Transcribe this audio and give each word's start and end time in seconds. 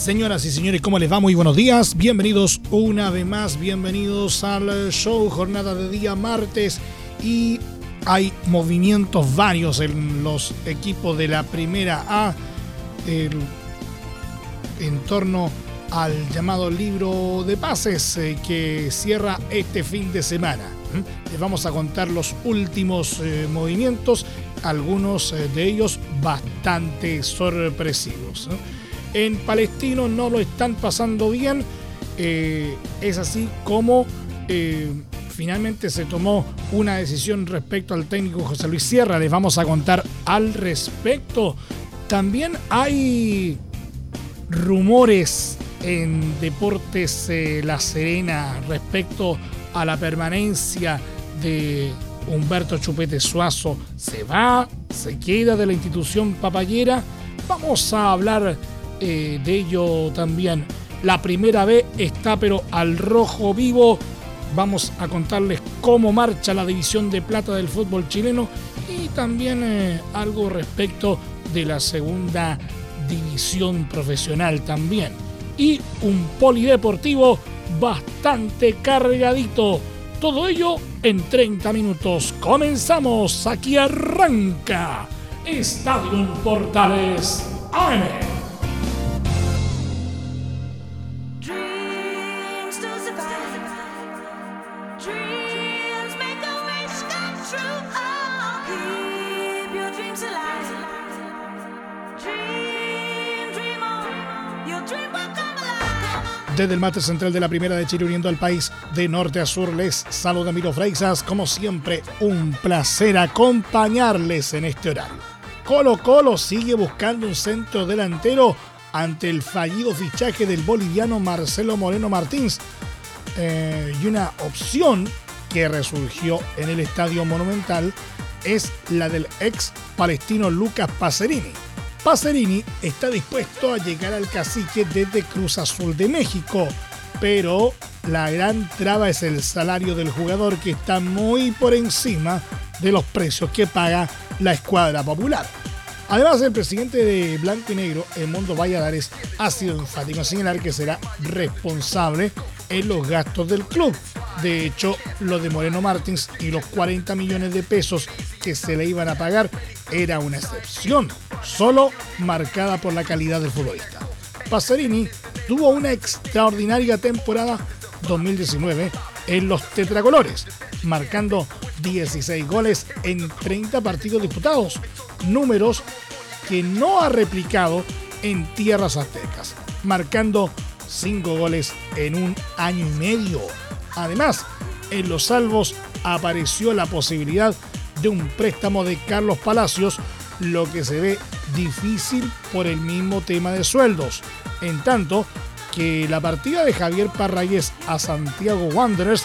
Señoras 0.00 0.46
y 0.46 0.50
señores, 0.50 0.80
¿cómo 0.80 0.98
les 0.98 1.12
va? 1.12 1.20
Muy 1.20 1.34
buenos 1.34 1.54
días. 1.54 1.94
Bienvenidos 1.94 2.62
una 2.70 3.10
vez 3.10 3.26
más, 3.26 3.60
bienvenidos 3.60 4.42
al 4.44 4.90
show 4.92 5.28
Jornada 5.28 5.74
de 5.74 5.90
Día 5.90 6.14
Martes. 6.14 6.80
Y 7.22 7.60
hay 8.06 8.32
movimientos 8.46 9.36
varios 9.36 9.78
en 9.80 10.24
los 10.24 10.54
equipos 10.64 11.18
de 11.18 11.28
la 11.28 11.42
Primera 11.42 12.02
A 12.08 12.34
en 13.06 14.98
torno 15.06 15.50
al 15.90 16.14
llamado 16.30 16.70
libro 16.70 17.44
de 17.46 17.58
pases 17.58 18.16
eh, 18.16 18.38
que 18.46 18.90
cierra 18.90 19.38
este 19.50 19.84
fin 19.84 20.14
de 20.14 20.22
semana. 20.22 20.64
Les 21.30 21.38
vamos 21.38 21.66
a 21.66 21.72
contar 21.72 22.08
los 22.08 22.34
últimos 22.44 23.20
eh, 23.20 23.46
movimientos, 23.52 24.24
algunos 24.62 25.34
eh, 25.34 25.50
de 25.54 25.64
ellos 25.64 26.00
bastante 26.22 27.22
sorpresivos. 27.22 28.48
En 29.14 29.36
Palestino 29.38 30.08
no 30.08 30.30
lo 30.30 30.40
están 30.40 30.74
pasando 30.74 31.30
bien, 31.30 31.64
eh, 32.18 32.74
es 33.00 33.18
así 33.18 33.48
como 33.64 34.06
finalmente 35.40 35.88
se 35.88 36.04
tomó 36.04 36.44
una 36.70 36.96
decisión 36.96 37.46
respecto 37.46 37.94
al 37.94 38.04
técnico 38.04 38.44
José 38.44 38.68
Luis 38.68 38.82
Sierra. 38.82 39.18
Les 39.18 39.30
vamos 39.30 39.56
a 39.56 39.64
contar 39.64 40.04
al 40.26 40.52
respecto. 40.52 41.56
También 42.08 42.58
hay 42.68 43.56
rumores 44.50 45.56
en 45.82 46.38
Deportes 46.42 47.30
La 47.64 47.80
Serena 47.80 48.60
respecto 48.68 49.38
a 49.72 49.86
la 49.86 49.96
permanencia 49.96 51.00
de 51.40 51.90
Humberto 52.28 52.76
Chupete 52.76 53.18
Suazo. 53.18 53.78
¿Se 53.96 54.24
va? 54.24 54.68
¿Se 54.90 55.18
queda 55.18 55.56
de 55.56 55.64
la 55.64 55.72
institución 55.72 56.34
papayera? 56.34 57.02
Vamos 57.48 57.94
a 57.94 58.12
hablar 58.12 58.58
eh, 59.00 59.40
de 59.42 59.54
ello 59.54 60.10
también. 60.12 60.64
La 61.02 61.22
primera 61.22 61.64
vez 61.64 61.84
está 61.98 62.36
pero 62.36 62.62
al 62.70 62.98
rojo 62.98 63.54
vivo. 63.54 63.98
Vamos 64.54 64.92
a 64.98 65.08
contarles 65.08 65.62
cómo 65.80 66.12
marcha 66.12 66.52
la 66.52 66.66
división 66.66 67.08
de 67.10 67.22
plata 67.22 67.54
del 67.54 67.68
fútbol 67.68 68.08
chileno 68.08 68.48
y 68.88 69.08
también 69.08 69.62
eh, 69.64 70.00
algo 70.12 70.50
respecto 70.50 71.18
de 71.54 71.64
la 71.64 71.80
segunda 71.80 72.58
división 73.08 73.88
profesional 73.88 74.60
también. 74.62 75.12
Y 75.56 75.80
un 76.02 76.26
polideportivo 76.38 77.38
bastante 77.78 78.76
cargadito. 78.82 79.80
Todo 80.20 80.48
ello 80.48 80.76
en 81.02 81.22
30 81.22 81.72
minutos. 81.72 82.34
Comenzamos. 82.40 83.46
Aquí 83.46 83.76
arranca 83.76 85.06
Estadio 85.46 86.32
Portales 86.42 87.46
AM. 87.72 88.29
Desde 106.60 106.74
el 106.74 106.80
mate 106.80 107.00
central 107.00 107.32
de 107.32 107.40
la 107.40 107.48
primera 107.48 107.74
de 107.74 107.86
Chile 107.86 108.04
uniendo 108.04 108.28
al 108.28 108.36
país 108.36 108.70
de 108.94 109.08
norte 109.08 109.40
a 109.40 109.46
sur 109.46 109.74
les 109.74 110.04
saluda 110.10 110.52
Miro 110.52 110.74
Freisas. 110.74 111.22
Como 111.22 111.46
siempre, 111.46 112.02
un 112.20 112.52
placer 112.52 113.16
acompañarles 113.16 114.52
en 114.52 114.66
este 114.66 114.90
horario. 114.90 115.16
Colo 115.64 115.96
Colo 115.96 116.36
sigue 116.36 116.74
buscando 116.74 117.26
un 117.26 117.34
centro 117.34 117.86
delantero 117.86 118.54
ante 118.92 119.30
el 119.30 119.40
fallido 119.40 119.94
fichaje 119.94 120.44
del 120.44 120.60
boliviano 120.60 121.18
Marcelo 121.18 121.78
Moreno 121.78 122.10
Martins. 122.10 122.60
Eh, 123.38 123.96
y 124.02 124.06
una 124.06 124.30
opción 124.40 125.08
que 125.48 125.66
resurgió 125.66 126.40
en 126.58 126.68
el 126.68 126.80
Estadio 126.80 127.24
Monumental 127.24 127.94
es 128.44 128.70
la 128.90 129.08
del 129.08 129.26
ex 129.40 129.72
palestino 129.96 130.50
Lucas 130.50 130.90
Pacerini 130.98 131.54
Pacerini 132.04 132.64
está 132.80 133.10
dispuesto 133.10 133.74
a 133.74 133.78
llegar 133.78 134.14
al 134.14 134.26
cacique 134.28 134.86
desde 134.86 135.22
Cruz 135.22 135.58
Azul 135.58 135.96
de 135.96 136.08
México, 136.08 136.66
pero 137.20 137.74
la 138.08 138.30
gran 138.30 138.68
traba 138.78 139.10
es 139.10 139.22
el 139.22 139.42
salario 139.42 139.94
del 139.94 140.10
jugador 140.10 140.56
que 140.56 140.70
está 140.70 141.00
muy 141.00 141.50
por 141.50 141.74
encima 141.74 142.42
de 142.80 142.92
los 142.92 143.04
precios 143.04 143.50
que 143.50 143.66
paga 143.66 144.08
la 144.38 144.52
escuadra 144.52 145.02
popular. 145.02 145.46
Además, 146.08 146.40
el 146.40 146.50
presidente 146.50 147.04
de 147.04 147.38
Blanco 147.38 147.72
y 147.72 147.76
Negro, 147.76 148.06
Mundo 148.28 148.56
Valladares, 148.56 149.10
ha 149.38 149.50
sido 149.50 149.78
enfático 149.78 150.18
en 150.18 150.24
señalar 150.24 150.60
que 150.60 150.72
será 150.72 150.98
responsable 151.20 152.32
en 152.68 152.88
los 152.88 153.06
gastos 153.06 153.46
del 153.48 153.64
club. 153.64 153.94
De 154.42 154.64
hecho, 154.64 154.96
lo 155.20 155.38
de 155.38 155.50
Moreno 155.50 155.82
Martins 155.82 156.30
y 156.38 156.50
los 156.50 156.64
40 156.66 157.14
millones 157.14 157.52
de 157.52 157.62
pesos 157.62 158.08
que 158.42 158.54
se 158.54 158.76
le 158.76 158.86
iban 158.86 159.08
a 159.08 159.16
pagar 159.16 159.50
era 159.90 160.18
una 160.18 160.38
excepción 160.38 161.08
solo 161.42 161.90
marcada 162.18 162.78
por 162.78 162.92
la 162.92 163.04
calidad 163.04 163.40
del 163.40 163.50
futbolista. 163.50 164.00
Pasarini 164.48 165.08
tuvo 165.46 165.68
una 165.68 165.92
extraordinaria 165.92 166.98
temporada 166.98 167.58
2019 168.08 168.90
en 169.26 169.48
los 169.48 169.62
tetracolores, 169.70 170.46
marcando 170.82 171.46
16 171.82 172.46
goles 172.46 172.86
en 173.02 173.28
30 173.28 173.80
partidos 173.80 174.22
disputados, 174.22 174.80
números 175.26 175.82
que 176.48 176.62
no 176.62 177.00
ha 177.00 177.08
replicado 177.08 177.84
en 178.22 178.46
tierras 178.54 178.96
aztecas, 178.96 179.54
marcando 179.82 180.50
5 180.88 181.36
goles 181.36 181.72
en 181.96 182.16
un 182.16 182.34
año 182.56 182.86
y 182.86 182.90
medio. 182.98 183.40
Además, 183.96 184.44
en 184.90 185.08
los 185.08 185.24
salvos 185.24 185.74
apareció 186.04 186.72
la 186.74 186.86
posibilidad 186.86 187.54
de 188.02 188.08
un 188.08 188.28
préstamo 188.28 188.84
de 188.84 188.96
Carlos 189.06 189.38
Palacios 189.38 189.98
lo 190.40 190.70
que 190.70 190.84
se 190.84 191.00
ve 191.00 191.18
difícil 191.54 192.30
por 192.52 192.66
el 192.66 192.78
mismo 192.78 193.20
tema 193.20 193.52
de 193.52 193.64
sueldos. 193.64 194.22
En 194.62 194.82
tanto 194.82 195.26
que 195.74 196.06
la 196.08 196.20
partida 196.20 196.64
de 196.64 196.72
Javier 196.72 197.08
Parragués 197.08 197.72
a 197.86 197.98
Santiago 197.98 198.66
Wanderers 198.66 199.24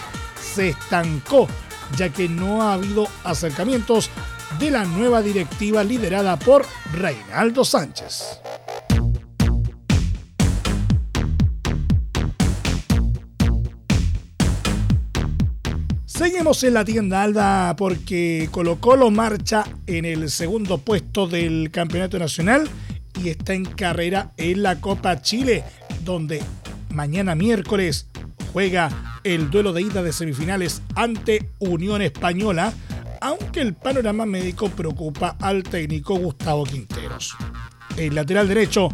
se 0.54 0.70
estancó, 0.70 1.48
ya 1.96 2.10
que 2.10 2.28
no 2.28 2.62
ha 2.62 2.74
habido 2.74 3.08
acercamientos 3.24 4.10
de 4.58 4.70
la 4.70 4.84
nueva 4.84 5.22
directiva 5.22 5.82
liderada 5.82 6.38
por 6.38 6.64
Reinaldo 6.92 7.64
Sánchez. 7.64 8.40
Seguimos 16.26 16.64
en 16.64 16.74
la 16.74 16.84
tienda 16.84 17.22
Alba 17.22 17.76
porque 17.76 18.48
Colo 18.50 18.80
Colo 18.80 19.12
marcha 19.12 19.62
en 19.86 20.04
el 20.04 20.28
segundo 20.28 20.78
puesto 20.78 21.28
del 21.28 21.70
Campeonato 21.70 22.18
Nacional 22.18 22.68
y 23.22 23.28
está 23.28 23.54
en 23.54 23.64
carrera 23.64 24.32
en 24.36 24.64
la 24.64 24.80
Copa 24.80 25.22
Chile, 25.22 25.62
donde 26.04 26.42
mañana 26.92 27.36
miércoles 27.36 28.08
juega 28.52 29.20
el 29.22 29.50
duelo 29.50 29.72
de 29.72 29.82
ida 29.82 30.02
de 30.02 30.12
semifinales 30.12 30.82
ante 30.96 31.48
Unión 31.60 32.02
Española, 32.02 32.72
aunque 33.20 33.60
el 33.60 33.74
panorama 33.74 34.26
médico 34.26 34.68
preocupa 34.68 35.36
al 35.40 35.62
técnico 35.62 36.16
Gustavo 36.16 36.64
Quinteros. 36.64 37.36
El 37.96 38.16
lateral 38.16 38.48
derecho, 38.48 38.88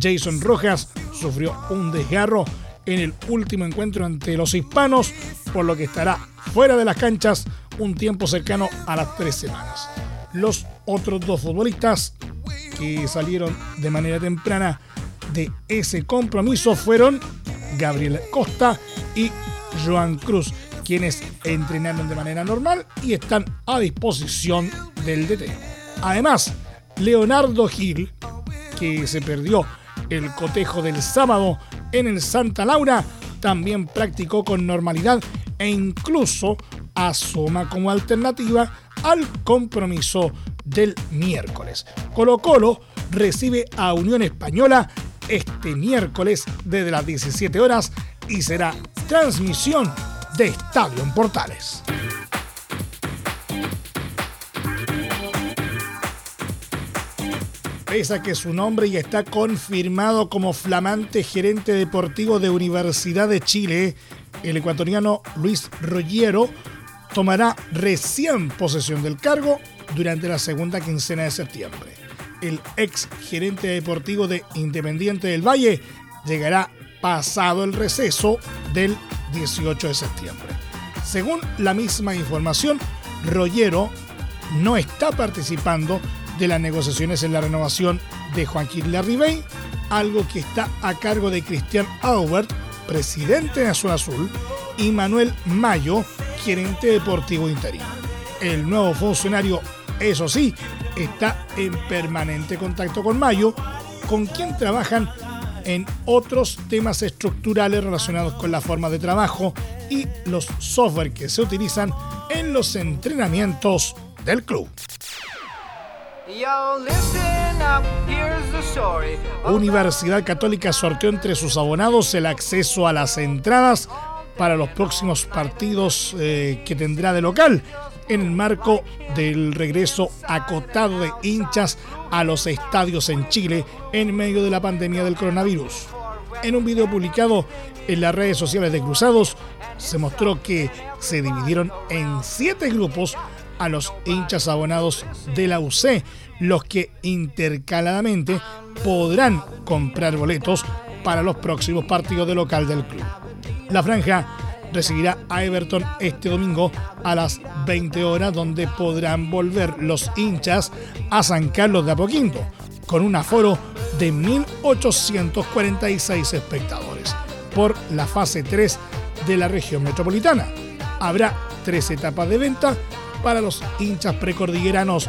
Jason 0.00 0.40
Rojas, 0.40 0.88
sufrió 1.14 1.54
un 1.70 1.92
desgarro 1.92 2.44
en 2.86 2.98
el 2.98 3.14
último 3.28 3.66
encuentro 3.66 4.04
ante 4.04 4.36
los 4.36 4.52
hispanos, 4.52 5.14
por 5.52 5.64
lo 5.64 5.76
que 5.76 5.84
estará 5.84 6.18
fuera 6.52 6.76
de 6.76 6.84
las 6.84 6.96
canchas 6.96 7.44
un 7.78 7.94
tiempo 7.94 8.26
cercano 8.26 8.68
a 8.86 8.96
las 8.96 9.16
tres 9.16 9.34
semanas. 9.36 9.88
Los 10.32 10.66
otros 10.84 11.20
dos 11.20 11.40
futbolistas 11.40 12.14
que 12.78 13.08
salieron 13.08 13.56
de 13.78 13.90
manera 13.90 14.20
temprana 14.20 14.80
de 15.32 15.50
ese 15.68 16.04
compromiso 16.04 16.76
fueron 16.76 17.20
Gabriel 17.78 18.20
Costa 18.30 18.78
y 19.14 19.30
Joan 19.84 20.18
Cruz, 20.18 20.52
quienes 20.84 21.22
entrenaron 21.44 22.08
de 22.08 22.14
manera 22.14 22.44
normal 22.44 22.86
y 23.02 23.14
están 23.14 23.44
a 23.66 23.78
disposición 23.78 24.70
del 25.06 25.26
DT. 25.26 25.50
Además, 26.02 26.52
Leonardo 26.96 27.66
Gil, 27.68 28.12
que 28.78 29.06
se 29.06 29.22
perdió 29.22 29.64
El 30.10 30.30
cotejo 30.32 30.82
del 30.82 31.00
sábado 31.00 31.58
en 31.92 32.06
el 32.08 32.20
Santa 32.20 32.66
Laura 32.66 33.04
también 33.40 33.86
practicó 33.86 34.44
con 34.44 34.66
normalidad 34.66 35.20
e 35.62 35.68
incluso 35.68 36.56
asoma 36.92 37.68
como 37.68 37.88
alternativa 37.88 38.72
al 39.04 39.24
compromiso 39.44 40.32
del 40.64 40.92
miércoles. 41.12 41.86
Colo 42.14 42.38
Colo 42.38 42.80
recibe 43.12 43.66
a 43.76 43.94
Unión 43.94 44.22
Española 44.22 44.90
este 45.28 45.76
miércoles 45.76 46.44
desde 46.64 46.90
las 46.90 47.06
17 47.06 47.60
horas 47.60 47.92
y 48.28 48.42
será 48.42 48.74
transmisión 49.06 49.88
de 50.36 50.46
Estadio 50.46 51.00
en 51.00 51.14
Portales. 51.14 51.84
Pese 57.86 58.14
a 58.14 58.22
que 58.22 58.34
su 58.34 58.52
nombre 58.52 58.90
ya 58.90 58.98
está 58.98 59.22
confirmado 59.22 60.28
como 60.28 60.54
flamante 60.54 61.22
gerente 61.22 61.72
deportivo 61.72 62.40
de 62.40 62.50
Universidad 62.50 63.28
de 63.28 63.38
Chile, 63.40 63.96
el 64.42 64.56
ecuatoriano 64.56 65.22
Luis 65.36 65.70
Rollero 65.80 66.48
tomará 67.14 67.56
recién 67.72 68.48
posesión 68.48 69.02
del 69.02 69.16
cargo 69.16 69.60
durante 69.94 70.28
la 70.28 70.38
segunda 70.38 70.80
quincena 70.80 71.24
de 71.24 71.30
septiembre. 71.30 71.94
El 72.40 72.60
ex 72.76 73.08
gerente 73.28 73.68
deportivo 73.68 74.26
de 74.26 74.44
Independiente 74.54 75.28
del 75.28 75.46
Valle 75.46 75.80
llegará 76.24 76.70
pasado 77.00 77.64
el 77.64 77.72
receso 77.72 78.38
del 78.72 78.96
18 79.32 79.88
de 79.88 79.94
septiembre. 79.94 80.48
Según 81.04 81.40
la 81.58 81.74
misma 81.74 82.14
información, 82.14 82.78
Rollero 83.24 83.90
no 84.60 84.76
está 84.76 85.10
participando 85.10 86.00
de 86.38 86.48
las 86.48 86.60
negociaciones 86.60 87.22
en 87.22 87.32
la 87.32 87.40
renovación 87.40 88.00
de 88.34 88.46
Joaquín 88.46 88.92
Larribey, 88.92 89.42
algo 89.90 90.26
que 90.32 90.40
está 90.40 90.68
a 90.82 90.94
cargo 90.94 91.30
de 91.30 91.42
Cristian 91.42 91.86
Aubert, 92.02 92.50
presidente 92.86 93.60
de 93.60 93.68
Azul 93.68 93.90
Azul, 93.90 94.30
y 94.78 94.90
Manuel 94.90 95.32
Mayo, 95.46 96.04
gerente 96.44 96.88
deportivo 96.88 97.48
interino. 97.48 97.84
El 98.40 98.68
nuevo 98.68 98.94
funcionario, 98.94 99.60
eso 100.00 100.28
sí, 100.28 100.54
está 100.96 101.46
en 101.56 101.72
permanente 101.88 102.56
contacto 102.56 103.02
con 103.02 103.18
Mayo, 103.18 103.54
con 104.08 104.26
quien 104.26 104.56
trabajan 104.56 105.08
en 105.64 105.86
otros 106.06 106.58
temas 106.68 107.02
estructurales 107.02 107.84
relacionados 107.84 108.34
con 108.34 108.50
la 108.50 108.60
forma 108.60 108.90
de 108.90 108.98
trabajo 108.98 109.54
y 109.90 110.06
los 110.24 110.48
software 110.58 111.12
que 111.12 111.28
se 111.28 111.42
utilizan 111.42 111.92
en 112.30 112.52
los 112.52 112.74
entrenamientos 112.76 113.94
del 114.24 114.42
club. 114.44 114.68
Universidad 119.44 120.24
Católica 120.24 120.72
sorteó 120.72 121.10
entre 121.10 121.34
sus 121.34 121.56
abonados 121.56 122.14
el 122.14 122.26
acceso 122.26 122.86
a 122.86 122.92
las 122.92 123.18
entradas 123.18 123.88
para 124.36 124.56
los 124.56 124.70
próximos 124.70 125.26
partidos 125.26 126.16
eh, 126.18 126.62
que 126.64 126.74
tendrá 126.74 127.12
de 127.12 127.20
local 127.20 127.62
en 128.08 128.20
el 128.22 128.30
marco 128.30 128.82
del 129.14 129.52
regreso 129.52 130.10
acotado 130.26 131.00
de 131.00 131.12
hinchas 131.22 131.78
a 132.10 132.24
los 132.24 132.46
estadios 132.46 133.08
en 133.08 133.28
Chile 133.28 133.64
en 133.92 134.14
medio 134.14 134.42
de 134.42 134.50
la 134.50 134.60
pandemia 134.60 135.04
del 135.04 135.16
coronavirus. 135.16 135.86
En 136.42 136.56
un 136.56 136.64
video 136.64 136.90
publicado 136.90 137.46
en 137.88 138.00
las 138.00 138.14
redes 138.14 138.36
sociales 138.36 138.72
de 138.72 138.80
Cruzados, 138.80 139.36
se 139.76 139.98
mostró 139.98 140.42
que 140.42 140.70
se 140.98 141.22
dividieron 141.22 141.72
en 141.90 142.22
siete 142.22 142.70
grupos 142.70 143.16
a 143.58 143.68
los 143.68 143.92
hinchas 144.04 144.48
abonados 144.48 145.06
de 145.34 145.46
la 145.46 145.60
UC, 145.60 146.02
los 146.42 146.64
que 146.64 146.90
intercaladamente 147.02 148.40
podrán 148.82 149.44
comprar 149.64 150.16
boletos 150.16 150.64
para 151.04 151.22
los 151.22 151.36
próximos 151.36 151.84
partidos 151.84 152.26
de 152.26 152.34
local 152.34 152.66
del 152.66 152.84
club. 152.84 153.04
La 153.70 153.80
franja 153.82 154.26
recibirá 154.72 155.18
a 155.28 155.44
Everton 155.44 155.84
este 156.00 156.30
domingo 156.30 156.72
a 157.04 157.14
las 157.14 157.40
20 157.64 158.02
horas, 158.02 158.32
donde 158.32 158.66
podrán 158.66 159.30
volver 159.30 159.80
los 159.80 160.10
hinchas 160.16 160.72
a 161.10 161.22
San 161.22 161.50
Carlos 161.50 161.86
de 161.86 161.92
Apoquindo, 161.92 162.44
con 162.86 163.02
un 163.02 163.14
aforo 163.14 163.56
de 164.00 164.12
1.846 164.12 166.34
espectadores 166.34 167.14
por 167.54 167.76
la 167.92 168.06
fase 168.06 168.42
3 168.42 168.78
de 169.28 169.36
la 169.36 169.46
región 169.46 169.84
metropolitana. 169.84 170.48
Habrá 170.98 171.36
tres 171.64 171.88
etapas 171.92 172.28
de 172.28 172.38
venta 172.38 172.76
para 173.22 173.40
los 173.40 173.62
hinchas 173.78 174.16
precordilleranos, 174.16 175.08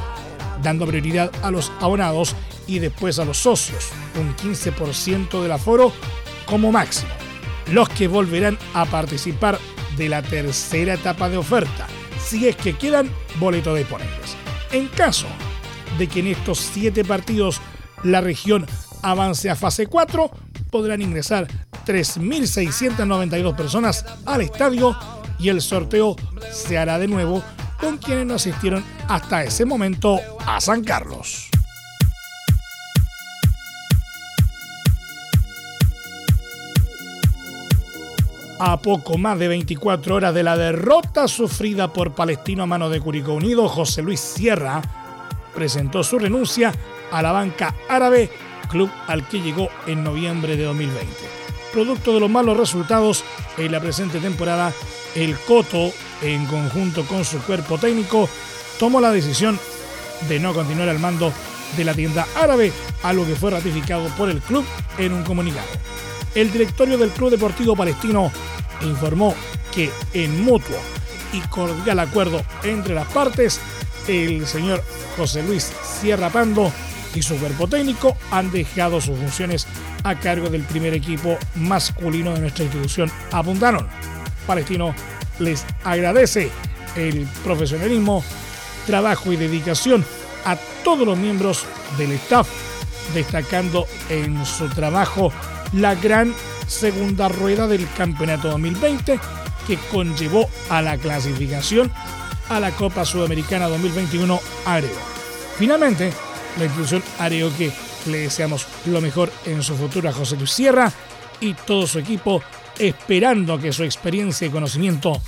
dando 0.63 0.87
prioridad 0.87 1.31
a 1.43 1.51
los 1.51 1.71
abonados 1.79 2.35
y 2.65 2.79
después 2.79 3.19
a 3.19 3.25
los 3.25 3.37
socios, 3.37 3.89
un 4.19 4.35
15% 4.35 5.41
del 5.41 5.51
aforo 5.51 5.91
como 6.45 6.71
máximo 6.71 7.11
los 7.71 7.89
que 7.89 8.07
volverán 8.07 8.57
a 8.73 8.85
participar 8.85 9.59
de 9.97 10.09
la 10.09 10.21
tercera 10.21 10.95
etapa 10.95 11.29
de 11.29 11.37
oferta, 11.37 11.87
si 12.23 12.47
es 12.47 12.55
que 12.55 12.75
quedan 12.75 13.09
boletos 13.39 13.77
disponibles. 13.77 14.35
En 14.71 14.87
caso 14.87 15.27
de 15.97 16.07
que 16.07 16.19
en 16.21 16.27
estos 16.27 16.59
siete 16.59 17.05
partidos 17.05 17.61
la 18.03 18.21
región 18.21 18.65
avance 19.01 19.49
a 19.49 19.55
fase 19.55 19.87
4, 19.87 20.31
podrán 20.69 21.01
ingresar 21.01 21.47
3.692 21.85 23.55
personas 23.55 24.05
al 24.25 24.41
estadio 24.41 24.97
y 25.37 25.49
el 25.49 25.61
sorteo 25.61 26.15
se 26.51 26.77
hará 26.77 26.97
de 26.97 27.07
nuevo 27.07 27.43
con 27.83 27.97
quienes 27.97 28.25
no 28.25 28.35
asistieron 28.35 28.83
hasta 29.09 29.43
ese 29.43 29.65
momento 29.65 30.19
a 30.45 30.61
San 30.61 30.83
Carlos. 30.83 31.49
a 38.65 38.77
poco 38.77 39.17
más 39.17 39.37
de 39.39 39.49
24 39.49 40.15
horas 40.15 40.33
de 40.33 40.41
la 40.41 40.55
derrota 40.55 41.27
sufrida 41.27 41.91
por 41.91 42.13
Palestino 42.13 42.63
a 42.63 42.65
mano 42.65 42.89
de 42.89 43.01
Curicó 43.01 43.33
Unido, 43.33 43.67
José 43.67 44.01
Luis 44.01 44.21
Sierra 44.21 44.81
presentó 45.53 46.01
su 46.01 46.17
renuncia 46.17 46.71
a 47.11 47.21
la 47.21 47.33
banca 47.33 47.75
árabe, 47.89 48.29
club 48.69 48.89
al 49.07 49.27
que 49.27 49.41
llegó 49.41 49.67
en 49.85 50.01
noviembre 50.05 50.55
de 50.55 50.63
2020. 50.63 51.09
Producto 51.73 52.13
de 52.13 52.21
los 52.21 52.29
malos 52.29 52.55
resultados 52.55 53.25
en 53.57 53.69
la 53.69 53.81
presente 53.81 54.19
temporada, 54.19 54.71
el 55.15 55.37
Coto, 55.39 55.91
en 56.21 56.45
conjunto 56.45 57.05
con 57.05 57.25
su 57.25 57.39
cuerpo 57.39 57.77
técnico, 57.77 58.29
tomó 58.79 58.99
la 58.99 59.11
decisión 59.11 59.59
de 60.27 60.39
no 60.39 60.53
continuar 60.53 60.89
al 60.89 60.99
mando 60.99 61.33
de 61.77 61.83
la 61.83 61.93
tienda 61.93 62.27
árabe, 62.35 62.71
algo 63.03 63.25
que 63.25 63.35
fue 63.35 63.51
ratificado 63.51 64.07
por 64.17 64.29
el 64.29 64.39
club 64.39 64.65
en 64.97 65.13
un 65.13 65.23
comunicado. 65.23 65.67
El 66.35 66.51
directorio 66.51 66.97
del 66.97 67.11
Club 67.11 67.31
Deportivo 67.31 67.75
Palestino 67.75 68.31
informó 68.81 69.35
que 69.73 69.91
en 70.13 70.43
mutuo 70.43 70.77
y 71.31 71.39
cordial 71.41 71.99
acuerdo 71.99 72.43
entre 72.63 72.95
las 72.95 73.07
partes, 73.07 73.59
el 74.07 74.45
señor 74.47 74.83
José 75.17 75.43
Luis 75.43 75.71
Sierra 75.83 76.29
Pando 76.29 76.71
y 77.15 77.21
su 77.21 77.37
cuerpo 77.37 77.67
técnico 77.67 78.17
han 78.31 78.51
dejado 78.51 78.99
sus 78.99 79.17
funciones 79.17 79.67
a 80.03 80.15
cargo 80.15 80.49
del 80.49 80.63
primer 80.63 80.93
equipo 80.93 81.37
masculino 81.55 82.33
de 82.33 82.41
nuestra 82.41 82.65
institución, 82.65 83.11
apuntaron. 83.31 83.87
Palestino 84.45 84.93
les 85.39 85.65
agradece 85.83 86.51
el 86.95 87.27
profesionalismo, 87.43 88.23
trabajo 88.85 89.31
y 89.31 89.37
dedicación 89.37 90.05
a 90.45 90.55
todos 90.83 91.07
los 91.07 91.17
miembros 91.17 91.65
del 91.97 92.11
staff, 92.13 92.47
destacando 93.13 93.87
en 94.09 94.45
su 94.45 94.69
trabajo 94.69 95.31
la 95.73 95.95
gran 95.95 96.33
segunda 96.67 97.29
rueda 97.29 97.67
del 97.67 97.87
Campeonato 97.97 98.49
2020 98.49 99.19
que 99.67 99.77
conllevó 99.91 100.49
a 100.69 100.81
la 100.81 100.97
clasificación 100.97 101.91
a 102.49 102.59
la 102.59 102.71
Copa 102.71 103.05
Sudamericana 103.05 103.67
2021 103.67 104.39
Areo. 104.65 104.91
Finalmente, 105.57 106.11
la 106.57 106.65
institución 106.65 107.03
Areo 107.19 107.51
que 107.57 107.71
le 108.07 108.19
deseamos 108.19 108.67
lo 108.85 109.01
mejor 109.01 109.31
en 109.45 109.63
su 109.63 109.75
futuro 109.75 110.09
a 110.09 110.13
José 110.13 110.35
Luis 110.35 110.51
Sierra 110.51 110.91
y 111.39 111.53
todo 111.53 111.87
su 111.87 111.99
equipo 111.99 112.43
esperando 112.79 113.59
que 113.59 113.73
su 113.73 113.83
experiencia 113.83 114.47
y 114.47 114.49
conocimiento 114.49 115.21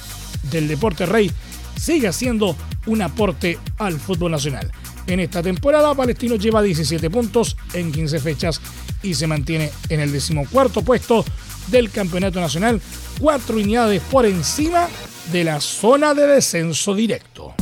del 0.51 0.67
deporte 0.67 1.05
rey 1.05 1.31
siga 1.79 2.11
siendo 2.11 2.55
un 2.85 3.01
aporte 3.01 3.59
al 3.77 3.99
fútbol 3.99 4.31
nacional. 4.31 4.71
En 5.07 5.19
esta 5.19 5.43
temporada, 5.43 5.93
Palestino 5.93 6.35
lleva 6.35 6.61
17 6.61 7.09
puntos 7.09 7.57
en 7.73 7.91
15 7.91 8.19
fechas 8.19 8.59
y 9.03 9.13
se 9.13 9.27
mantiene 9.27 9.71
en 9.89 9.99
el 9.99 10.11
decimocuarto 10.11 10.81
puesto 10.81 11.23
del 11.67 11.91
Campeonato 11.91 12.39
Nacional, 12.39 12.81
cuatro 13.19 13.57
unidades 13.57 14.01
por 14.09 14.25
encima 14.25 14.87
de 15.31 15.43
la 15.43 15.59
zona 15.59 16.13
de 16.13 16.27
descenso 16.27 16.93
directo. 16.95 17.53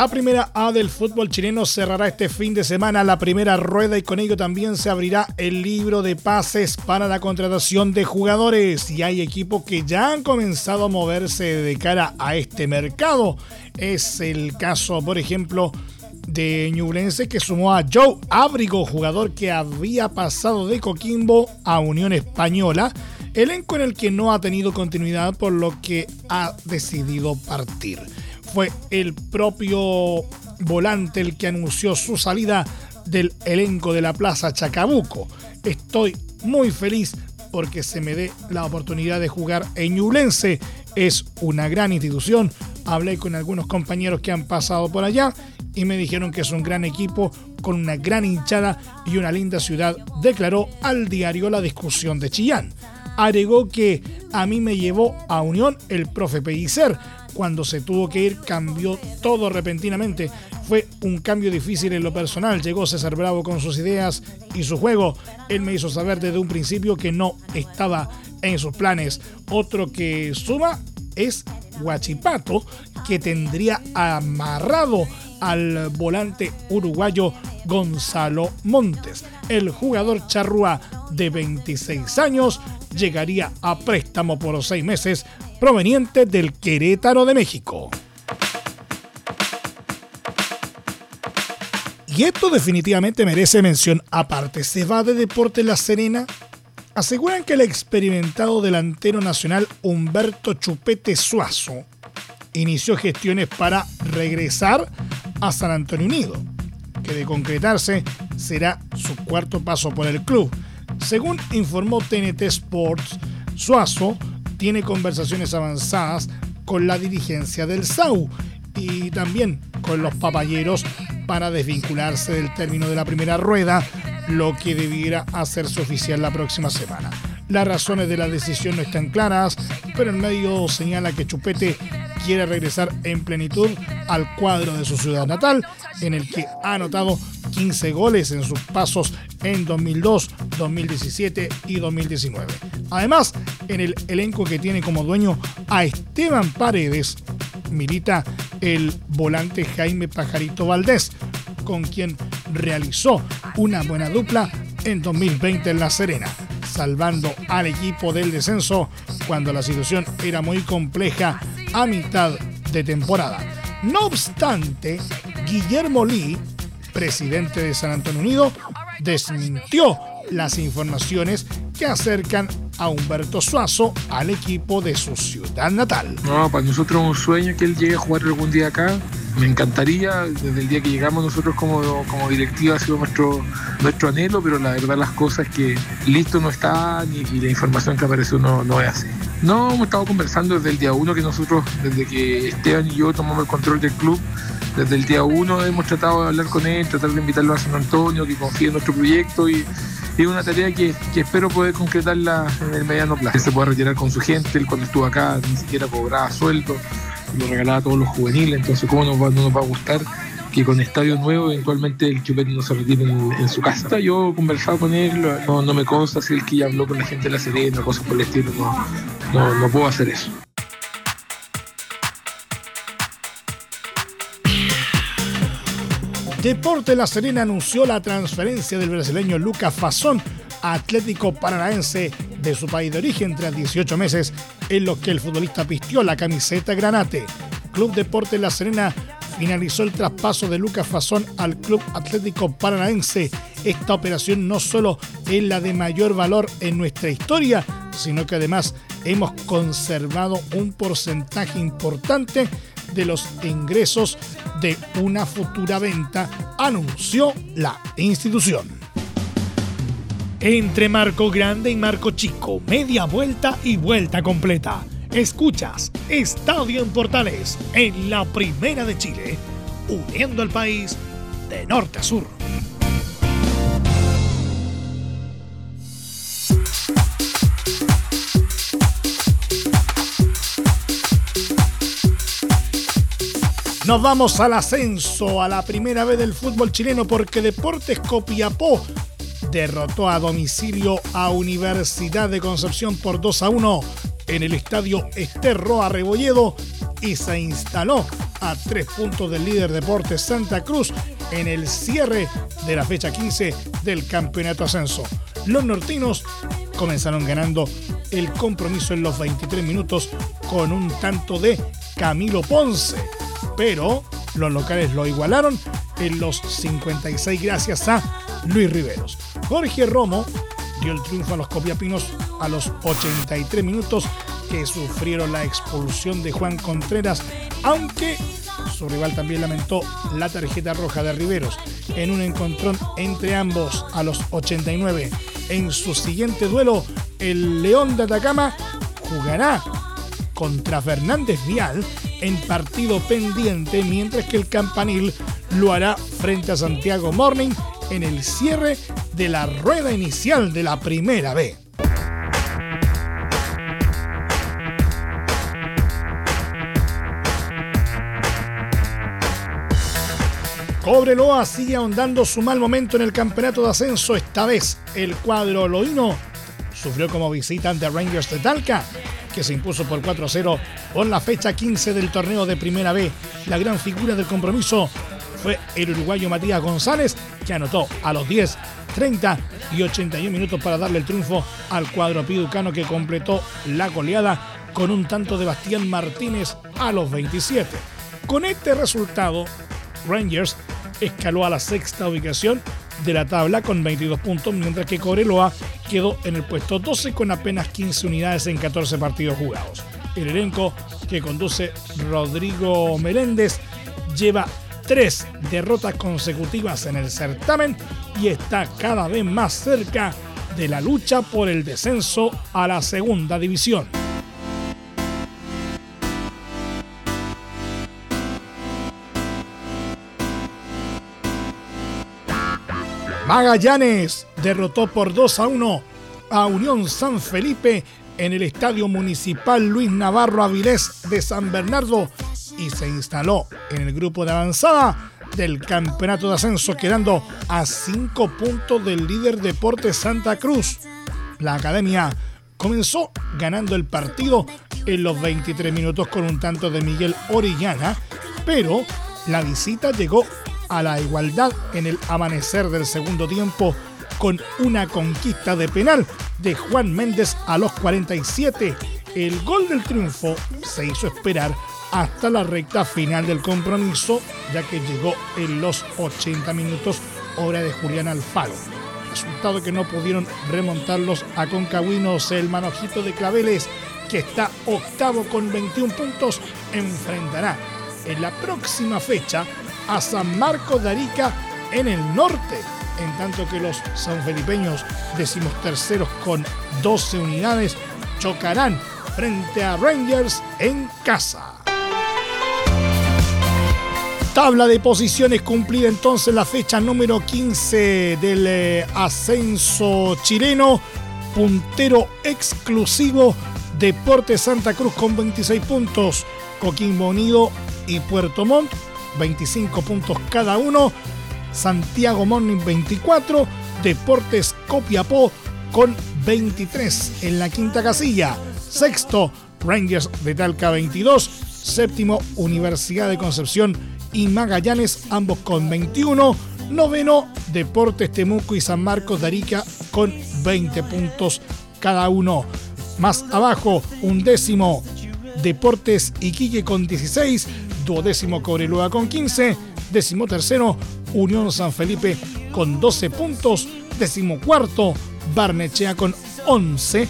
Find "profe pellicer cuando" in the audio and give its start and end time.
56.08-57.64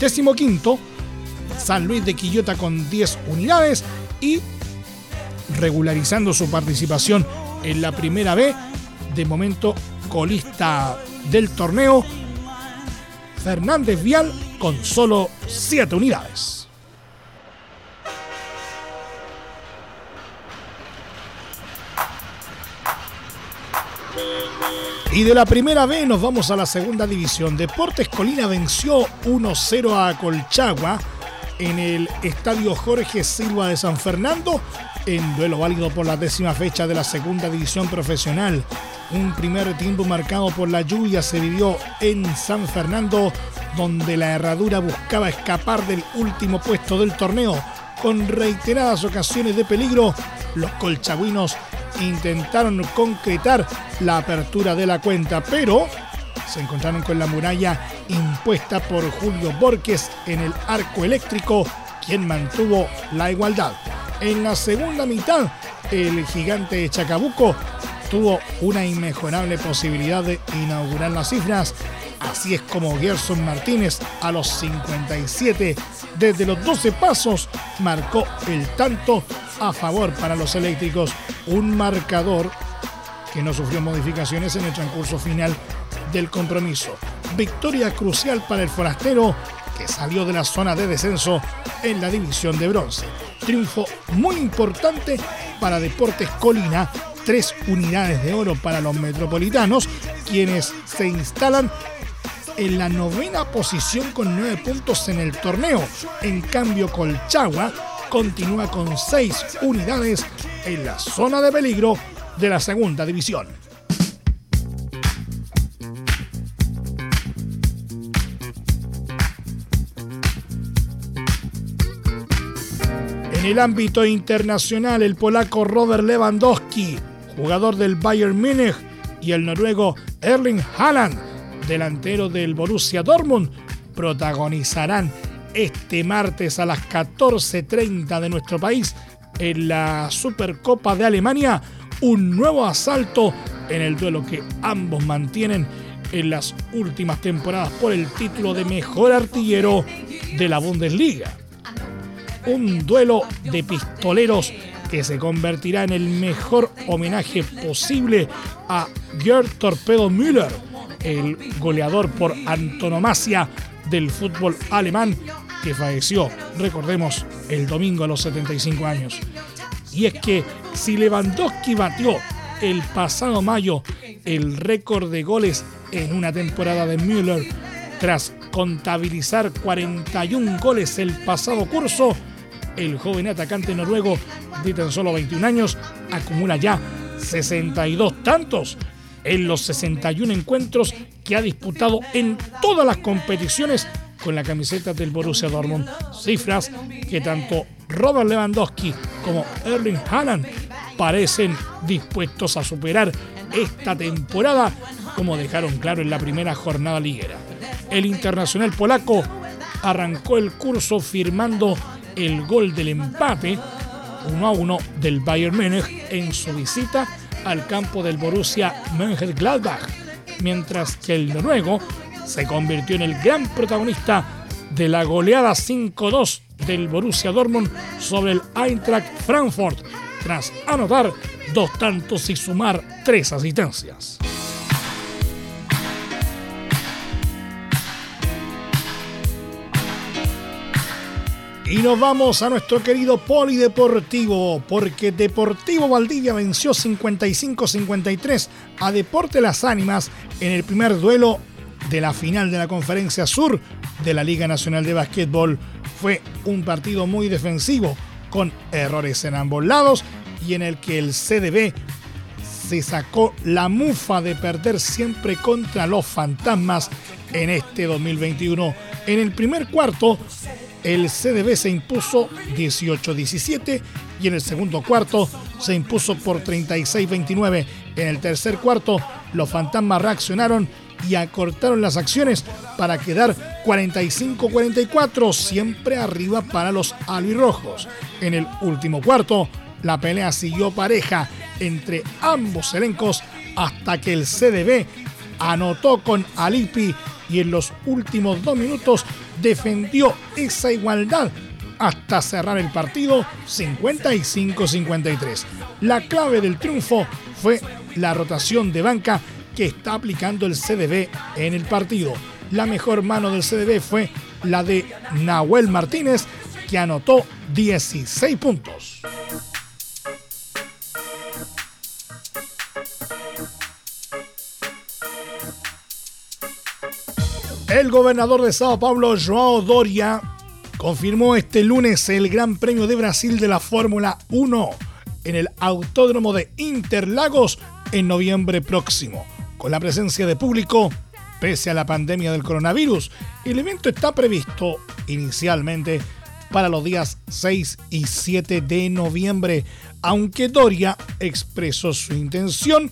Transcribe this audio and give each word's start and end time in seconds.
décimo 0.00 0.34
quinto 0.34 0.78
San 1.58 1.86
Luis 1.86 2.04
de 2.04 2.14
Quillota 2.14 2.56
con 2.56 2.88
10 2.88 3.18
unidades 3.28 3.84
y 4.20 4.40
regularizando 5.58 6.32
su 6.32 6.50
participación 6.50 7.26
en 7.62 7.80
la 7.80 7.92
primera 7.92 8.34
B, 8.34 8.54
de 9.14 9.24
momento 9.24 9.74
colista 10.08 10.98
del 11.30 11.50
torneo, 11.50 12.04
Fernández 13.42 14.02
Vial 14.02 14.32
con 14.58 14.84
solo 14.84 15.28
7 15.46 15.94
unidades. 15.94 16.68
Y 25.14 25.24
de 25.24 25.34
la 25.34 25.44
primera 25.44 25.84
B 25.84 26.06
nos 26.06 26.22
vamos 26.22 26.50
a 26.50 26.56
la 26.56 26.64
segunda 26.64 27.06
división. 27.06 27.54
Deportes 27.54 28.08
Colina 28.08 28.46
venció 28.46 29.06
1-0 29.24 29.94
a 29.94 30.16
Colchagua 30.16 30.98
en 31.58 31.78
el 31.78 32.08
Estadio 32.22 32.74
Jorge 32.74 33.24
Silva 33.24 33.68
de 33.68 33.76
San 33.76 33.96
Fernando 33.96 34.60
en 35.06 35.36
duelo 35.36 35.58
válido 35.58 35.90
por 35.90 36.06
la 36.06 36.16
décima 36.16 36.54
fecha 36.54 36.86
de 36.86 36.94
la 36.94 37.04
segunda 37.04 37.48
división 37.48 37.88
profesional. 37.88 38.62
Un 39.10 39.32
primer 39.34 39.76
tiempo 39.76 40.04
marcado 40.04 40.50
por 40.50 40.70
la 40.70 40.82
lluvia 40.82 41.22
se 41.22 41.40
vivió 41.40 41.76
en 42.00 42.24
San 42.36 42.66
Fernando, 42.66 43.32
donde 43.76 44.16
la 44.16 44.32
herradura 44.32 44.78
buscaba 44.78 45.28
escapar 45.28 45.86
del 45.86 46.02
último 46.14 46.60
puesto 46.60 46.98
del 46.98 47.16
torneo. 47.16 47.62
Con 48.00 48.26
reiteradas 48.26 49.04
ocasiones 49.04 49.56
de 49.56 49.64
peligro, 49.64 50.14
los 50.54 50.70
colchagüinos 50.72 51.56
intentaron 52.00 52.82
concretar 52.94 53.66
la 54.00 54.18
apertura 54.18 54.74
de 54.74 54.86
la 54.86 55.00
cuenta, 55.00 55.42
pero 55.42 55.86
se 56.48 56.60
encontraron 56.60 57.02
con 57.02 57.18
la 57.18 57.26
muralla 57.26 57.80
impuesta 58.08 58.80
por 58.80 59.08
Julio 59.10 59.52
Borges 59.58 60.10
en 60.26 60.40
el 60.40 60.52
arco 60.66 61.04
eléctrico, 61.04 61.66
quien 62.04 62.26
mantuvo 62.26 62.88
la 63.12 63.30
igualdad. 63.30 63.72
En 64.20 64.42
la 64.42 64.54
segunda 64.54 65.06
mitad, 65.06 65.50
el 65.90 66.24
gigante 66.26 66.76
de 66.76 66.88
Chacabuco 66.88 67.54
tuvo 68.10 68.38
una 68.60 68.84
inmejorable 68.84 69.58
posibilidad 69.58 70.22
de 70.22 70.38
inaugurar 70.54 71.10
las 71.10 71.30
cifras. 71.30 71.74
Así 72.20 72.54
es 72.54 72.62
como 72.62 72.98
Gerson 72.98 73.44
Martínez 73.44 73.98
a 74.20 74.30
los 74.30 74.48
57 74.48 75.74
desde 76.18 76.46
los 76.46 76.62
12 76.64 76.92
pasos 76.92 77.48
marcó 77.78 78.24
el 78.46 78.66
tanto 78.76 79.24
a 79.60 79.72
favor 79.72 80.12
para 80.12 80.36
los 80.36 80.54
eléctricos. 80.54 81.12
Un 81.46 81.76
marcador 81.76 82.50
que 83.32 83.42
no 83.42 83.52
sufrió 83.52 83.80
modificaciones 83.80 84.54
en 84.56 84.64
el 84.64 84.72
transcurso 84.72 85.18
final 85.18 85.56
del 86.12 86.30
compromiso. 86.30 86.96
Victoria 87.36 87.94
crucial 87.94 88.44
para 88.48 88.62
el 88.62 88.68
forastero 88.68 89.34
que 89.76 89.88
salió 89.88 90.24
de 90.24 90.34
la 90.34 90.44
zona 90.44 90.76
de 90.76 90.86
descenso 90.86 91.40
en 91.82 92.00
la 92.00 92.10
división 92.10 92.58
de 92.58 92.68
bronce. 92.68 93.06
Triunfo 93.40 93.86
muy 94.12 94.36
importante 94.36 95.18
para 95.60 95.80
Deportes 95.80 96.28
Colina, 96.38 96.90
tres 97.24 97.54
unidades 97.68 98.22
de 98.22 98.34
oro 98.34 98.54
para 98.54 98.80
los 98.80 98.94
metropolitanos, 98.94 99.88
quienes 100.28 100.72
se 100.84 101.08
instalan 101.08 101.70
en 102.56 102.78
la 102.78 102.88
novena 102.88 103.44
posición 103.44 104.12
con 104.12 104.36
nueve 104.36 104.58
puntos 104.58 105.08
en 105.08 105.20
el 105.20 105.32
torneo. 105.32 105.82
En 106.20 106.42
cambio, 106.42 106.90
Colchagua 106.92 107.72
continúa 108.10 108.70
con 108.70 108.96
seis 108.98 109.44
unidades 109.62 110.26
en 110.66 110.84
la 110.84 110.98
zona 110.98 111.40
de 111.40 111.50
peligro 111.50 111.96
de 112.36 112.48
la 112.48 112.60
segunda 112.60 113.06
división. 113.06 113.71
En 123.42 123.48
el 123.48 123.58
ámbito 123.58 124.06
internacional, 124.06 125.02
el 125.02 125.16
polaco 125.16 125.64
Robert 125.64 126.04
Lewandowski, 126.04 126.96
jugador 127.36 127.74
del 127.74 127.96
Bayern 127.96 128.40
Múnich, 128.40 128.76
y 129.20 129.32
el 129.32 129.44
noruego 129.44 129.96
Erling 130.20 130.60
Haaland, 130.78 131.18
delantero 131.66 132.28
del 132.28 132.54
Borussia 132.54 133.02
Dortmund, 133.02 133.50
protagonizarán 133.96 135.10
este 135.54 136.04
martes 136.04 136.60
a 136.60 136.66
las 136.66 136.88
14.30 136.88 138.20
de 138.20 138.28
nuestro 138.28 138.60
país 138.60 138.94
en 139.40 139.66
la 139.66 140.08
Supercopa 140.08 140.94
de 140.94 141.06
Alemania 141.06 141.60
un 142.00 142.36
nuevo 142.36 142.64
asalto 142.64 143.34
en 143.68 143.82
el 143.82 143.96
duelo 143.96 144.24
que 144.24 144.40
ambos 144.62 145.04
mantienen 145.04 145.66
en 146.12 146.30
las 146.30 146.54
últimas 146.74 147.20
temporadas 147.20 147.72
por 147.80 147.92
el 147.92 148.06
título 148.06 148.54
de 148.54 148.64
mejor 148.64 149.10
artillero 149.10 149.84
de 150.38 150.48
la 150.48 150.58
Bundesliga 150.58 151.38
un 152.46 152.86
duelo 152.86 153.22
de 153.44 153.62
pistoleros 153.62 154.52
que 154.90 155.04
se 155.04 155.18
convertirá 155.18 155.84
en 155.84 155.92
el 155.92 156.08
mejor 156.08 156.70
homenaje 156.86 157.42
posible 157.42 158.28
a 158.68 158.86
Gerd 159.22 159.48
Torpedo 159.58 160.10
Müller, 160.10 160.52
el 161.02 161.36
goleador 161.58 162.10
por 162.10 162.34
antonomasia 162.46 163.48
del 163.88 164.10
fútbol 164.10 164.56
alemán 164.70 165.16
que 165.62 165.74
falleció, 165.74 166.28
recordemos, 166.58 167.24
el 167.48 167.66
domingo 167.66 168.04
a 168.04 168.08
los 168.08 168.20
75 168.22 168.84
años. 168.84 169.18
Y 169.92 170.06
es 170.06 170.14
que 170.14 170.44
si 170.74 170.96
Lewandowski 170.96 171.74
batió 171.74 172.16
el 172.60 172.82
pasado 172.94 173.42
mayo 173.42 173.82
el 174.24 174.56
récord 174.56 175.10
de 175.10 175.22
goles 175.22 175.64
en 175.90 176.14
una 176.14 176.32
temporada 176.32 176.86
de 176.86 176.96
Müller, 176.96 177.46
tras 178.00 178.34
contabilizar 178.50 179.52
41 179.52 180.58
goles 180.60 180.98
el 180.98 181.12
pasado 181.24 181.66
curso, 181.66 182.16
el 182.76 182.98
joven 182.98 183.28
atacante 183.28 183.74
noruego 183.74 184.18
de 184.64 184.74
tan 184.74 184.92
solo 184.92 185.12
21 185.12 185.46
años 185.46 185.78
acumula 186.10 186.56
ya 186.56 186.78
62 187.18 188.22
tantos 188.22 188.76
en 189.24 189.46
los 189.46 189.60
61 189.62 190.32
encuentros 190.32 190.94
que 191.24 191.36
ha 191.36 191.42
disputado 191.42 192.00
en 192.12 192.36
todas 192.60 192.86
las 192.86 192.98
competiciones 192.98 193.86
con 194.22 194.34
la 194.34 194.42
camiseta 194.42 194.92
del 194.94 195.10
Borussia 195.10 195.48
Dortmund. 195.48 195.88
Cifras 196.20 196.70
que 197.08 197.20
tanto 197.20 197.66
Robert 197.88 198.28
Lewandowski 198.28 198.94
como 199.24 199.44
Erling 199.64 199.98
Haaland 200.10 200.46
parecen 200.96 201.56
dispuestos 201.86 202.56
a 202.56 202.64
superar 202.64 203.12
esta 203.52 203.96
temporada, 203.96 204.72
como 205.14 205.36
dejaron 205.36 205.76
claro 205.78 206.02
en 206.02 206.10
la 206.10 206.18
primera 206.18 206.54
jornada 206.54 207.00
liguera. 207.00 207.36
El 207.90 208.06
internacional 208.06 208.72
polaco 208.72 209.22
arrancó 209.82 210.38
el 210.38 210.52
curso 210.52 211.00
firmando 211.00 211.76
el 212.16 212.46
gol 212.46 212.74
del 212.74 212.88
empate 212.88 213.58
1 214.32 214.46
a 214.46 214.50
1 214.50 214.78
del 215.00 215.20
Bayern 215.20 215.56
Múnich 215.56 215.84
en 216.10 216.32
su 216.32 216.52
visita 216.52 217.06
al 217.44 217.66
campo 217.66 218.02
del 218.02 218.16
Borussia 218.16 218.74
Mönchengladbach, 218.96 219.88
mientras 220.42 220.96
que 220.96 221.14
el 221.14 221.32
noruego 221.32 221.80
se 222.24 222.46
convirtió 222.46 222.96
en 222.96 223.02
el 223.02 223.20
gran 223.22 223.48
protagonista 223.54 224.46
de 224.70 224.88
la 224.88 225.04
goleada 225.04 225.50
5-2 225.50 226.40
del 226.66 226.88
Borussia 226.88 227.32
Dortmund 227.32 227.70
sobre 227.98 228.32
el 228.32 228.42
Eintracht 228.56 229.06
Frankfurt, 229.26 229.78
tras 230.22 230.52
anotar 230.66 231.12
dos 231.52 231.72
tantos 231.78 232.30
y 232.30 232.36
sumar 232.36 232.82
tres 233.04 233.32
asistencias. 233.32 234.18
Y 241.72 241.76
nos 241.78 241.98
vamos 241.98 242.42
a 242.42 242.50
nuestro 242.50 242.82
querido 242.82 243.16
polideportivo, 243.16 244.62
porque 244.68 245.10
Deportivo 245.10 245.88
Valdivia 245.88 246.34
venció 246.34 246.72
55-53 246.72 248.48
a 248.78 248.92
Deporte 248.92 249.40
Las 249.40 249.64
Ánimas 249.64 250.10
en 250.40 250.52
el 250.52 250.64
primer 250.64 251.00
duelo 251.00 251.38
de 251.88 252.02
la 252.02 252.12
final 252.12 252.50
de 252.50 252.58
la 252.58 252.68
Conferencia 252.68 253.26
Sur 253.26 253.58
de 254.04 254.12
la 254.12 254.22
Liga 254.22 254.46
Nacional 254.46 254.84
de 254.84 254.92
Básquetbol. 254.92 255.58
Fue 255.98 256.20
un 256.44 256.62
partido 256.62 257.06
muy 257.06 257.30
defensivo, 257.30 257.96
con 258.28 258.52
errores 258.70 259.24
en 259.24 259.34
ambos 259.34 259.64
lados 259.64 260.04
y 260.46 260.52
en 260.52 260.60
el 260.60 260.76
que 260.76 260.98
el 260.98 261.12
CDB 261.12 261.72
se 262.68 262.82
sacó 262.82 263.34
la 263.46 263.70
mufa 263.70 264.20
de 264.20 264.34
perder 264.34 264.78
siempre 264.78 265.36
contra 265.36 265.86
los 265.86 266.04
fantasmas 266.04 266.90
en 267.32 267.48
este 267.48 267.84
2021. 267.84 268.74
En 269.06 269.20
el 269.20 269.32
primer 269.32 269.68
cuarto, 269.68 270.18
el 270.84 271.08
CDB 271.08 271.56
se 271.56 271.70
impuso 271.70 272.28
18-17 272.56 273.80
y 274.20 274.28
en 274.28 274.34
el 274.34 274.40
segundo 274.40 274.82
cuarto 274.82 275.28
se 275.58 275.74
impuso 275.74 276.16
por 276.16 276.42
36-29. 276.42 277.66
En 277.96 278.08
el 278.08 278.18
tercer 278.18 278.58
cuarto, 278.58 278.98
los 279.32 279.48
fantasmas 279.48 280.02
reaccionaron 280.02 280.68
y 281.08 281.14
acortaron 281.14 281.80
las 281.80 281.96
acciones 281.96 282.44
para 282.76 282.98
quedar 282.98 283.34
45-44, 283.64 285.32
siempre 285.32 285.96
arriba 285.96 286.42
para 286.42 286.72
los 286.72 286.94
albirrojos. 287.06 287.88
En 288.20 288.34
el 288.34 288.46
último 288.60 289.00
cuarto, 289.00 289.48
la 289.82 290.00
pelea 290.00 290.30
siguió 290.32 290.70
pareja 290.70 291.28
entre 291.60 292.02
ambos 292.20 292.74
elencos 292.74 293.22
hasta 293.56 294.00
que 294.00 294.12
el 294.12 294.24
CDB 294.24 294.86
anotó 295.38 296.02
con 296.02 296.24
Alipi 296.36 296.94
y 297.28 297.40
en 297.40 297.50
los 297.50 297.72
últimos 297.86 298.42
dos 298.44 298.56
minutos 298.56 299.04
defendió 299.42 300.14
esa 300.36 300.72
igualdad 300.72 301.30
hasta 301.78 302.22
cerrar 302.22 302.58
el 302.58 302.70
partido 302.70 303.26
55-53. 303.46 305.44
La 305.80 306.00
clave 306.02 306.40
del 306.40 306.58
triunfo 306.58 307.06
fue 307.42 307.60
la 307.96 308.14
rotación 308.14 308.72
de 308.72 308.82
banca 308.82 309.20
que 309.56 309.66
está 309.66 309.94
aplicando 309.94 310.46
el 310.46 310.54
CDB 310.54 311.08
en 311.36 311.54
el 311.54 311.64
partido. 311.64 312.14
La 312.52 312.66
mejor 312.66 313.02
mano 313.02 313.30
del 313.30 313.42
CDB 313.42 313.80
fue 313.80 314.10
la 314.44 314.62
de 314.62 314.86
Nahuel 315.12 315.68
Martínez, 315.68 316.26
que 316.68 316.78
anotó 316.78 317.26
16 317.52 318.36
puntos. 318.36 319.02
El 327.72 327.90
gobernador 327.90 328.42
de 328.42 328.52
Sao 328.52 328.78
Paulo, 328.78 329.14
Joao 329.18 329.62
Doria, 329.62 330.20
confirmó 330.76 331.36
este 331.36 331.64
lunes 331.64 332.06
el 332.10 332.28
Gran 332.28 332.58
Premio 332.58 332.86
de 332.86 332.96
Brasil 332.96 333.40
de 333.40 333.48
la 333.48 333.60
Fórmula 333.60 334.18
1 334.28 334.70
en 335.24 335.36
el 335.36 335.48
Autódromo 335.58 336.34
de 336.34 336.52
Interlagos 336.58 337.58
en 337.90 338.08
noviembre 338.08 338.60
próximo. 338.60 339.24
Con 339.56 339.70
la 339.70 339.80
presencia 339.80 340.26
de 340.26 340.36
público, 340.36 340.90
pese 341.40 341.70
a 341.70 341.74
la 341.74 341.86
pandemia 341.86 342.30
del 342.30 342.42
coronavirus, 342.42 343.10
el 343.46 343.58
evento 343.58 343.88
está 343.88 344.12
previsto 344.12 344.76
inicialmente 345.06 346.02
para 346.50 346.68
los 346.68 346.84
días 346.84 347.16
6 347.30 347.78
y 347.88 348.04
7 348.04 348.60
de 348.60 348.90
noviembre, 348.90 349.64
aunque 350.02 350.48
Doria 350.48 350.98
expresó 351.20 351.94
su 351.94 352.12
intención 352.12 352.90